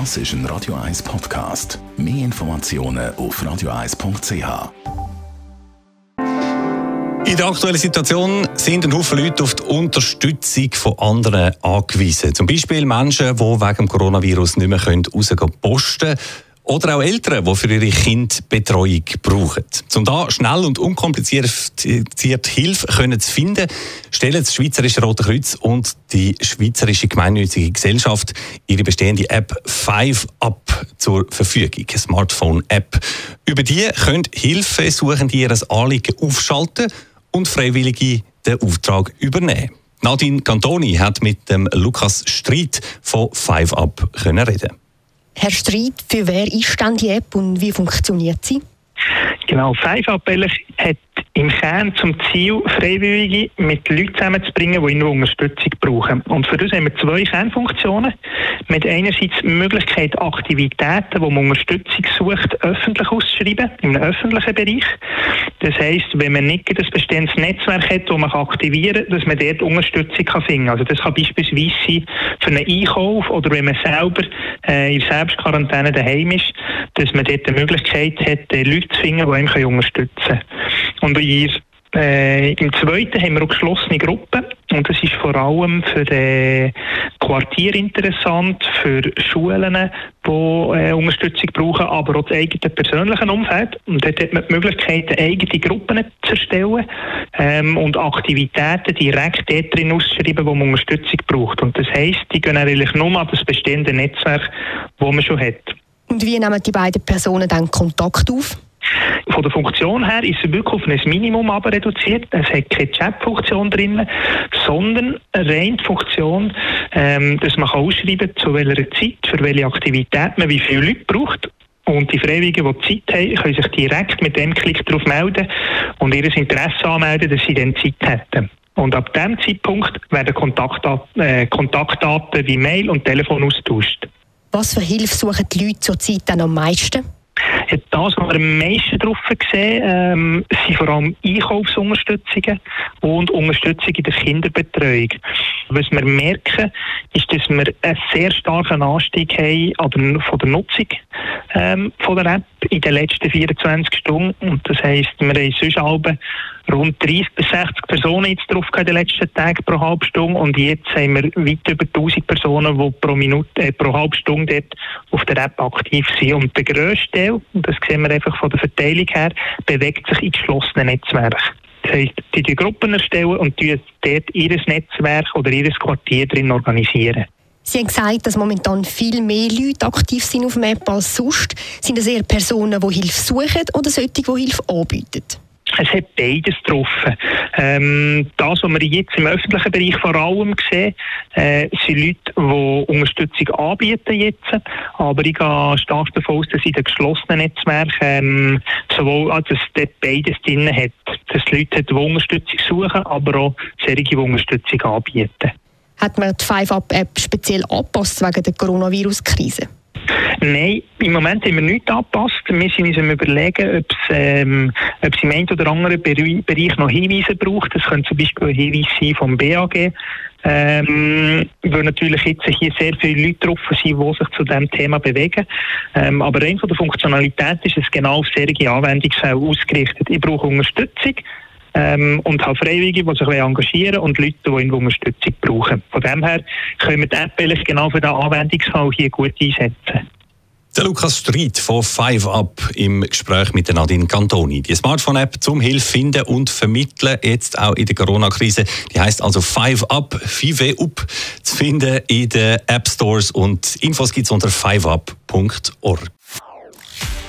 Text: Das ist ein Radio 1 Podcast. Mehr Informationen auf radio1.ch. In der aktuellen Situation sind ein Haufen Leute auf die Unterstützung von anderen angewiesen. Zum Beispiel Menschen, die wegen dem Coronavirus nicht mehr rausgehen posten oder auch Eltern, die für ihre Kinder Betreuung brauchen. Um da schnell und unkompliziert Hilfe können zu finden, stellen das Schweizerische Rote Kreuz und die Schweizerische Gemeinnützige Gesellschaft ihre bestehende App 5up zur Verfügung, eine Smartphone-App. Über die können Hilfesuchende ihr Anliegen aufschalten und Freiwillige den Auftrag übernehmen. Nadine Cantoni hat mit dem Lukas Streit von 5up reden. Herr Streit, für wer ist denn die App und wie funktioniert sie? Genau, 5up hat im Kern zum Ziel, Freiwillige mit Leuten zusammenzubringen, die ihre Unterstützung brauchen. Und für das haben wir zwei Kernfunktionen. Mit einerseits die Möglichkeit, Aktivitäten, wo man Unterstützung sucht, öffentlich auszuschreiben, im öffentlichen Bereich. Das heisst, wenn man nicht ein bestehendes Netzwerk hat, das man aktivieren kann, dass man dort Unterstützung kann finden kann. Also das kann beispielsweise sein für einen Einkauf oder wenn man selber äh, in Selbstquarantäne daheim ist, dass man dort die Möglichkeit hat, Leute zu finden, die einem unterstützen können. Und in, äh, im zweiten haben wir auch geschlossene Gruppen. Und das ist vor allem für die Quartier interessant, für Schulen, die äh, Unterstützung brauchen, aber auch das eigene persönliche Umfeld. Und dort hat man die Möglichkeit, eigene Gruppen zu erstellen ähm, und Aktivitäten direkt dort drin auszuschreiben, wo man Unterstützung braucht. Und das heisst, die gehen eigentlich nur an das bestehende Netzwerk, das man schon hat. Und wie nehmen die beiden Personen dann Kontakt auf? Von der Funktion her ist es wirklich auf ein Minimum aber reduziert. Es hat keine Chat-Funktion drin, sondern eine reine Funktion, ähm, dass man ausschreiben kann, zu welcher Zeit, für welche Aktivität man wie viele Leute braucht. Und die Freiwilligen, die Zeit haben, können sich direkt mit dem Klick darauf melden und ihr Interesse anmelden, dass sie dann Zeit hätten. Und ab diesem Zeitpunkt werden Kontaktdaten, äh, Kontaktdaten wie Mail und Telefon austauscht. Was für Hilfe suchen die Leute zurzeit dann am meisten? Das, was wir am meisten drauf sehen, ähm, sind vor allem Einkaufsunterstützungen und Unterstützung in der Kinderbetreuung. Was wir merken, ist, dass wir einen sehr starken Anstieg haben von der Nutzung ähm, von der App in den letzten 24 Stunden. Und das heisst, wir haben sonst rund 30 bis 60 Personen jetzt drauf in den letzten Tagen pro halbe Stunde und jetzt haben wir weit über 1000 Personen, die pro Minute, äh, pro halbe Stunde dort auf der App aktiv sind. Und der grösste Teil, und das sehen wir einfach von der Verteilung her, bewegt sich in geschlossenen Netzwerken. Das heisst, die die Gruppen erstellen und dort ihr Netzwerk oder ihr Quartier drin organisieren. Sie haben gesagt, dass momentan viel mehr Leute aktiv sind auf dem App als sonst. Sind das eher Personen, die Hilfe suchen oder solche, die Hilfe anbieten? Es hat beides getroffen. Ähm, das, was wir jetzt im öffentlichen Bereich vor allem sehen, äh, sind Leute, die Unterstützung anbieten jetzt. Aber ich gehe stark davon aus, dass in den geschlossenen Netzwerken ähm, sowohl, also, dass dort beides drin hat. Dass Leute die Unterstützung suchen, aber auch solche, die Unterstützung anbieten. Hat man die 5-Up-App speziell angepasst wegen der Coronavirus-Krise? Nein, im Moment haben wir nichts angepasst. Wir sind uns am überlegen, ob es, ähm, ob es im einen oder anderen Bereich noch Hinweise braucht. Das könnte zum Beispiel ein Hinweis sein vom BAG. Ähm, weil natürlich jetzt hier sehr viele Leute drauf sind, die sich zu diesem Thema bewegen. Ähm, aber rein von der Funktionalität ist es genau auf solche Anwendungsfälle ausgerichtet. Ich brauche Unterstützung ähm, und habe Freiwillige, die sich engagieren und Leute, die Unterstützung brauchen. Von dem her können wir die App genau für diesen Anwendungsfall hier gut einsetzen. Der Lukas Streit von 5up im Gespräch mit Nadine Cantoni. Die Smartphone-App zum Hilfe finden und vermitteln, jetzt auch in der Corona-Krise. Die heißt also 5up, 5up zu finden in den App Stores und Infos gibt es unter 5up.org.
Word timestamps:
Das 0.00 0.16
ist 0.16 0.32
ein 0.32 0.44
Radio 0.46 0.74
1 0.74 1.02
Podcast. 1.04 1.78
Mehr 1.96 2.24
Informationen 2.24 3.14
auf 3.14 3.40
radio1.ch. 3.40 4.72
In 7.24 7.36
der 7.36 7.46
aktuellen 7.46 7.76
Situation 7.76 8.48
sind 8.54 8.84
ein 8.86 8.92
Haufen 8.92 9.18
Leute 9.18 9.44
auf 9.44 9.54
die 9.54 9.62
Unterstützung 9.62 10.70
von 10.72 10.98
anderen 10.98 11.54
angewiesen. 11.62 12.34
Zum 12.34 12.48
Beispiel 12.48 12.84
Menschen, 12.84 13.36
die 13.36 13.40
wegen 13.40 13.76
dem 13.76 13.86
Coronavirus 13.88 14.56
nicht 14.56 14.66
mehr 14.66 14.80
rausgehen 14.84 15.52
posten 15.60 16.16
oder 16.64 16.96
auch 16.96 17.02
Eltern, 17.02 17.44
die 17.44 17.54
für 17.54 17.70
ihre 17.70 17.90
Kinder 17.90 18.36
Betreuung 18.48 19.04
brauchen. 19.22 19.64
Um 19.94 20.04
da 20.04 20.30
schnell 20.30 20.64
und 20.64 20.78
unkompliziert 20.78 22.46
Hilfe 22.46 22.86
können 22.86 23.20
zu 23.20 23.30
finden, 23.30 23.68
stellen 24.10 24.42
das 24.42 24.54
Schweizerische 24.54 25.02
Rote 25.02 25.24
Kreuz 25.24 25.54
und 25.54 25.92
die 26.12 26.34
Schweizerische 26.40 27.06
Gemeinnützige 27.06 27.70
Gesellschaft 27.70 28.32
ihre 28.66 28.82
bestehende 28.82 29.28
App 29.28 29.52
5up 29.66 30.56
zur 30.96 31.26
Verfügung, 31.30 31.84
eine 31.88 31.98
Smartphone-App. 31.98 32.98
Über 33.44 33.62
die 33.62 33.86
können 34.04 34.24
Hilfesuchende 34.34 35.36
ihr 35.36 35.70
Anliegen 35.70 36.16
aufschalten 36.20 36.90
und 37.30 37.46
Freiwillige 37.46 38.22
den 38.46 38.60
Auftrag 38.62 39.12
übernehmen. 39.18 39.70
Nadine 40.02 40.40
Cantoni 40.40 40.94
hat 40.94 41.22
mit 41.22 41.48
dem 41.50 41.68
Lukas 41.72 42.24
Streit 42.26 42.80
von 43.00 43.28
5up 43.28 44.48
reden. 44.48 44.83
Herr 45.36 45.50
Streit, 45.50 45.94
für 46.08 46.26
wer 46.26 46.46
ist 46.46 46.80
denn 46.80 46.96
die 46.96 47.08
App 47.08 47.34
und 47.34 47.60
wie 47.60 47.72
funktioniert 47.72 48.44
sie? 48.44 48.60
Genau, 49.46 49.72
5up 49.72 50.50
hat 50.78 50.96
im 51.34 51.48
Kern 51.48 51.94
zum 51.96 52.16
Ziel, 52.30 52.62
Freiwillige 52.66 53.50
mit 53.56 53.88
Leuten 53.88 54.14
zusammenzubringen, 54.14 54.86
die 54.86 54.94
ihre 54.94 55.08
Unterstützung 55.08 55.72
brauchen. 55.80 56.20
Und 56.22 56.46
für 56.46 56.56
das 56.56 56.70
haben 56.72 56.84
wir 56.84 56.96
zwei 56.96 57.24
Kernfunktionen. 57.24 58.14
Mit 58.68 58.86
einerseits 58.86 59.34
die 59.42 59.46
Möglichkeit, 59.46 60.18
Aktivitäten, 60.20 61.20
wo 61.20 61.30
man 61.30 61.50
Unterstützung 61.50 62.06
sucht, 62.16 62.62
öffentlich 62.62 63.08
auszuschreiben, 63.08 63.70
im 63.82 63.96
öffentlichen 63.96 64.54
Bereich. 64.54 64.84
Das 65.64 65.78
heisst, 65.78 66.08
wenn 66.12 66.32
man 66.32 66.46
nicht 66.46 66.68
ein 66.68 66.90
bestehendes 66.90 67.34
Netzwerk 67.36 67.88
hat, 67.88 68.02
das 68.06 68.18
man 68.18 68.30
aktivieren 68.30 69.06
kann, 69.06 69.16
dass 69.16 69.26
man 69.26 69.38
dort 69.38 69.62
Unterstützung 69.62 70.24
kann 70.26 70.42
finden 70.42 70.66
kann. 70.66 70.78
Also 70.78 70.84
das 70.84 70.98
kann 70.98 71.14
beispielsweise 71.14 71.72
sein 71.86 72.06
für 72.40 72.50
einen 72.50 72.66
Einkauf 72.68 73.30
oder 73.30 73.50
wenn 73.50 73.64
man 73.64 73.78
selber 73.82 74.24
äh, 74.68 74.94
in 74.94 75.00
Selbstquarantäne 75.00 75.90
daheim 75.90 76.32
ist, 76.32 76.52
dass 76.94 77.14
man 77.14 77.24
dort 77.24 77.48
die 77.48 77.52
Möglichkeit 77.52 78.20
hat, 78.20 78.52
Leute 78.52 78.88
zu 78.88 79.00
finden, 79.00 79.26
die 79.26 79.32
einem 79.32 79.68
unterstützen 79.68 80.12
können. 80.26 80.42
Und 81.00 81.18
in, 81.18 81.50
äh, 81.96 82.52
im 82.52 82.72
zweiten 82.74 83.22
haben 83.22 83.34
wir 83.36 83.44
auch 83.44 83.48
geschlossene 83.48 83.96
Gruppen. 83.96 84.44
Und 84.74 84.88
das 84.88 85.02
ist 85.02 85.12
vor 85.14 85.34
allem 85.36 85.82
für 85.92 86.04
die 86.04 86.72
Quartier 87.20 87.74
interessant, 87.74 88.64
für 88.82 89.02
Schulen, 89.18 89.90
die 90.26 90.30
äh, 90.30 90.92
Unterstützung 90.92 91.48
brauchen, 91.52 91.86
aber 91.86 92.18
auch 92.18 92.24
das 92.24 92.36
eigene 92.36 92.70
persönliche 92.74 93.24
Umfeld. 93.30 93.78
Und 93.86 94.04
dort 94.04 94.20
hat 94.20 94.32
man 94.32 94.44
die 94.48 94.54
Möglichkeit, 94.54 95.18
eigene 95.18 95.60
Gruppen 95.60 96.04
zu 96.24 96.32
erstellen 96.32 96.86
ähm, 97.38 97.76
und 97.76 97.96
Aktivitäten 97.96 98.94
direkt 98.94 99.50
dort 99.50 99.74
drin 99.74 99.92
auszuschreiben, 99.92 100.44
wo 100.44 100.54
man 100.54 100.70
Unterstützung 100.70 101.20
braucht. 101.26 101.62
Und 101.62 101.78
das 101.78 101.86
heisst, 101.94 102.24
die 102.32 102.40
gehen 102.40 102.56
eigentlich 102.56 102.92
nur 102.94 103.18
an 103.18 103.28
das 103.30 103.44
bestehende 103.44 103.92
Netzwerk, 103.92 104.50
das 104.98 105.12
man 105.12 105.22
schon 105.22 105.40
hat. 105.40 105.74
Und 106.08 106.24
wie 106.24 106.38
nehmen 106.38 106.60
die 106.64 106.72
beiden 106.72 107.02
Personen 107.04 107.48
dann 107.48 107.70
Kontakt 107.70 108.30
auf? 108.30 108.58
Von 109.30 109.42
der 109.42 109.52
Funktion 109.52 110.04
her 110.04 110.22
ist 110.22 110.38
es 110.42 110.52
wirklich 110.52 110.74
auf 110.74 110.86
ein 110.86 111.00
Minimum 111.06 111.50
aber 111.50 111.72
reduziert. 111.72 112.26
Es 112.30 112.48
hat 112.50 112.70
keine 112.70 112.90
Chat-Funktion 112.90 113.70
drin, 113.70 114.06
sondern 114.66 115.18
eine 115.32 115.48
reine 115.48 115.78
Funktion, 115.82 116.52
ähm, 116.92 117.38
dass 117.40 117.56
man 117.56 117.68
ausschreiben 117.70 118.34
kann, 118.34 118.36
zu 118.36 118.54
welcher 118.54 118.90
Zeit, 118.90 119.16
für 119.26 119.42
welche 119.42 119.66
Aktivität 119.66 120.36
man 120.36 120.48
wie 120.48 120.60
viele 120.60 120.86
Leute 120.88 121.04
braucht. 121.06 121.50
Und 121.86 122.12
die 122.12 122.18
Freiwilligen, 122.18 122.74
die 122.88 123.02
Zeit 123.06 123.14
haben, 123.14 123.34
können 123.34 123.54
sich 123.54 123.66
direkt 123.68 124.22
mit 124.22 124.36
dem 124.36 124.54
Klick 124.54 124.84
darauf 124.86 125.04
melden 125.04 125.48
und 125.98 126.14
ihr 126.14 126.36
Interesse 126.36 126.84
anmelden, 126.84 127.30
dass 127.30 127.46
sie 127.46 127.54
dann 127.54 127.74
Zeit 127.76 127.94
hätten. 128.00 128.50
Und 128.74 128.94
ab 128.94 129.12
diesem 129.12 129.38
Zeitpunkt 129.40 130.00
werden 130.10 130.34
Kontaktdaten, 130.34 131.22
äh, 131.22 131.46
Kontaktdaten 131.46 132.46
wie 132.46 132.56
Mail 132.56 132.90
und 132.90 133.04
Telefon 133.04 133.44
austauscht. 133.44 134.08
Was 134.50 134.74
für 134.74 134.80
Hilfe 134.80 135.14
suchen 135.14 135.46
die 135.52 135.66
Leute 135.66 135.80
zurzeit 135.80 136.22
dann 136.26 136.40
am 136.40 136.54
meisten? 136.54 137.04
Das, 137.90 138.16
was 138.16 138.28
wir 138.28 138.36
am 138.36 138.58
meisten 138.58 138.98
drauf 138.98 139.18
sehen, 139.50 139.82
ähm, 139.84 140.44
sind 140.66 140.76
vor 140.76 140.88
allem 140.88 141.16
Einkaufsunterstützungen 141.24 142.60
und 143.00 143.30
Unterstützung 143.30 143.94
in 143.94 144.02
der 144.02 144.12
Kinderbetreuung. 144.12 145.08
Was 145.68 145.90
wir 145.90 146.04
merken, 146.04 146.72
ist, 147.14 147.32
dass 147.32 147.48
wir 147.48 147.64
einen 147.82 147.98
sehr 148.12 148.30
starken 148.32 148.82
Anstieg 148.82 149.32
haben 149.38 150.20
von 150.20 150.38
der 150.38 150.48
Nutzung 150.48 150.86
ähm, 151.54 151.92
von 152.00 152.16
der 152.16 152.26
App 152.26 152.44
in 152.70 152.80
den 152.80 152.94
letzten 152.94 153.30
24 153.30 153.98
Stunden. 153.98 154.34
Und 154.48 154.60
das 154.68 154.82
heisst, 154.82 155.14
wir 155.20 155.28
haben 155.28 155.54
sonst 155.60 156.18
rund 156.72 157.02
30 157.02 157.26
bis 157.34 157.48
60 157.48 157.86
Personen 157.86 158.30
jetzt 158.30 158.46
drauf 158.48 158.66
in 158.76 158.86
den 158.86 158.94
letzten 158.94 159.32
Tagen 159.34 159.62
pro 159.64 159.78
halbe 159.78 160.04
Stunde 160.06 160.38
und 160.38 160.56
jetzt 160.58 160.88
haben 160.94 161.14
wir 161.14 161.24
weit 161.36 161.68
über 161.68 161.84
1000 161.84 162.26
Personen, 162.26 162.78
die 162.78 162.90
pro 163.00 163.14
Minute, 163.14 163.62
äh, 163.62 163.72
pro 163.72 163.92
halbe 163.92 164.16
Stunde 164.16 164.62
dort 164.62 164.74
auf 165.10 165.24
der 165.26 165.44
App 165.44 165.60
aktiv 165.60 166.06
sind. 166.18 166.34
Und 166.34 166.56
der 166.56 166.64
grösste 166.64 167.10
Teil, 167.12 167.40
und 167.52 167.68
das 167.68 167.76
sehen 167.86 168.02
wir 168.02 168.10
einfach 168.10 168.36
von 168.38 168.50
der 168.50 168.60
Verteilung 168.60 169.06
her, 169.12 169.30
bewegt 169.66 170.06
sich 170.08 170.22
in 170.22 170.32
geschlossenen 170.32 170.86
Netzwerken. 170.86 171.38
Das 171.82 171.92
heisst, 171.92 172.14
die 172.34 172.42
die 172.42 172.56
Gruppen 172.56 172.94
erstellen 172.94 173.36
und 173.36 173.60
dort 173.60 174.34
ihr 174.34 174.62
Netzwerk 174.66 175.26
oder 175.34 175.50
ihr 175.50 175.70
Quartier 175.70 176.26
drin 176.26 176.50
organisieren. 176.50 177.26
Sie 177.66 177.78
haben 177.78 177.86
gesagt, 177.86 178.26
dass 178.26 178.36
momentan 178.36 178.84
viel 178.84 179.22
mehr 179.22 179.48
Leute 179.48 179.86
aktiv 179.86 180.22
sind 180.22 180.44
auf 180.44 180.52
dem 180.52 180.64
App 180.64 180.86
als 180.88 181.16
sonst. 181.16 181.54
Sind 181.80 181.96
das 181.96 182.06
eher 182.06 182.22
Personen, 182.22 182.78
die 182.78 182.94
Hilfe 182.94 183.20
suchen 183.20 183.62
oder 183.72 183.90
solche, 183.90 184.10
die 184.10 184.22
Hilfe 184.22 184.62
anbieten? 184.68 185.24
Es 185.78 185.88
hat 185.90 186.14
beides 186.14 186.54
getroffen. 186.62 187.16
Ähm, 187.56 188.30
das, 188.36 188.62
was 188.62 188.70
wir 188.70 188.82
jetzt 188.82 189.16
im 189.16 189.26
öffentlichen 189.26 189.72
Bereich 189.72 189.96
vor 189.96 190.14
allem 190.14 190.54
sehen, 190.70 190.94
äh, 191.34 191.68
sind 191.86 191.98
Leute, 191.98 192.32
die 192.36 192.92
Unterstützung 192.92 193.48
anbieten 193.56 194.12
jetzt. 194.12 194.44
Aber 194.98 195.24
ich 195.24 195.34
gehe 195.34 195.78
stark 195.78 196.12
davon 196.14 196.38
aus, 196.38 196.48
dass 196.52 196.64
in 196.66 196.72
den 196.72 196.84
geschlossenen 196.84 197.38
Netzwerken 197.38 197.96
ähm, 198.02 198.62
sowohl, 198.94 199.32
also, 199.32 199.54
dass 199.54 199.58
dort 199.72 200.00
beides 200.00 200.36
drin 200.42 200.70
hat. 200.70 200.92
Dass 201.32 201.50
Leute 201.50 201.82
die 201.82 201.94
Unterstützung 201.94 202.58
suchen, 202.68 203.02
aber 203.06 203.38
auch 203.38 203.54
solche, 203.84 204.04
die 204.04 204.16
Unterstützung 204.16 204.82
anbieten. 204.82 205.50
Hat 205.98 206.18
man 206.18 206.34
die 206.38 206.44
5-Up-App 206.44 207.18
speziell 207.18 207.62
angepasst 207.68 208.20
wegen 208.20 208.42
der 208.42 208.52
Coronavirus-Krise? 208.52 209.68
Nein, 210.40 210.82
im 210.98 211.12
Moment 211.12 211.44
haben 211.44 211.54
wir 211.54 211.62
nichts 211.62 211.90
angepasst. 211.90 212.42
Wir 212.48 212.68
sind 212.70 212.88
uns 212.88 212.98
am 212.98 213.10
überlegen, 213.10 213.78
ob 213.78 213.90
es, 213.90 213.96
ähm, 214.10 214.72
ob 215.00 215.14
es 215.14 215.22
im 215.22 215.30
einen 215.30 215.48
oder 215.48 215.70
anderen 215.70 216.02
Bereich 216.02 216.76
noch 216.76 216.90
Hinweise 216.90 217.34
braucht. 217.34 217.74
Das 217.74 217.84
könnte 217.84 218.08
zum 218.08 218.18
Beispiel 218.18 218.48
ein 218.48 218.54
Hinweis 218.54 218.86
sein 219.00 219.14
vom 219.14 219.36
BAG. 219.36 219.92
Ähm, 220.46 221.48
weil 221.62 221.84
natürlich 221.84 222.22
jetzt 222.22 222.44
hier 222.44 222.70
sehr 222.78 222.94
viele 223.00 223.28
Leute 223.28 223.46
drauf 223.46 223.58
sind, 223.70 223.96
die 223.96 224.12
sich 224.18 224.36
zu 224.36 224.44
diesem 224.44 224.70
Thema 224.70 224.98
bewegen. 224.98 225.46
Ähm, 225.94 226.20
aber 226.20 226.42
rein 226.42 226.58
von 226.58 226.68
der 226.68 226.76
Funktionalität 226.76 227.60
ist 227.64 227.78
es 227.78 227.90
genau 227.90 228.18
auf 228.18 228.26
solche 228.36 228.70
Anwendungsfälle 228.70 229.36
ausgerichtet. 229.36 230.10
Ich 230.10 230.20
brauche 230.20 230.46
Unterstützung 230.46 231.14
ähm, 231.74 232.20
und 232.24 232.44
habe 232.44 232.56
Freiwillige, 232.56 233.04
die 233.04 233.18
sich 233.18 233.28
engagieren 233.28 233.98
und 233.98 234.18
Leute, 234.18 234.34
die 234.44 234.50
Unterstützung 234.50 235.34
brauchen. 235.40 235.82
Von 235.90 236.00
dem 236.00 236.24
her 236.24 236.42
können 236.78 237.00
wir 237.00 237.06
die 237.08 237.16
App 237.16 237.64
genau 237.64 237.90
für 237.90 238.00
diesen 238.00 238.14
Anwendungsfall 238.14 238.90
hier 238.96 239.10
gut 239.10 239.34
einsetzen. 239.40 240.08
Der 240.76 240.82
Lukas 240.82 241.18
Streit 241.18 241.56
von 241.56 241.82
5up 241.82 242.74
im 242.74 243.02
Gespräch 243.02 243.52
mit 243.52 243.72
Nadine 243.72 244.08
Cantoni. 244.08 244.60
Die 244.60 244.74
Smartphone-App 244.74 245.36
zum 245.40 245.60
Hilfe 245.60 245.86
finden 245.86 246.22
und 246.22 246.50
vermitteln, 246.50 247.16
jetzt 247.22 247.56
auch 247.56 247.74
in 247.74 247.86
der 247.86 247.94
Corona-Krise. 247.94 248.64
Die 248.92 249.00
heißt 249.00 249.22
also 249.22 249.38
5up, 249.38 250.16
5up 250.16 251.06
zu 251.44 251.56
finden 251.56 252.00
in 252.08 252.28
den 252.28 252.58
App 252.66 252.88
Stores 252.88 253.30
und 253.30 253.76
Infos 253.82 254.12
gibt 254.12 254.26
es 254.26 254.32
unter 254.32 254.48
5up.org. 254.48 256.10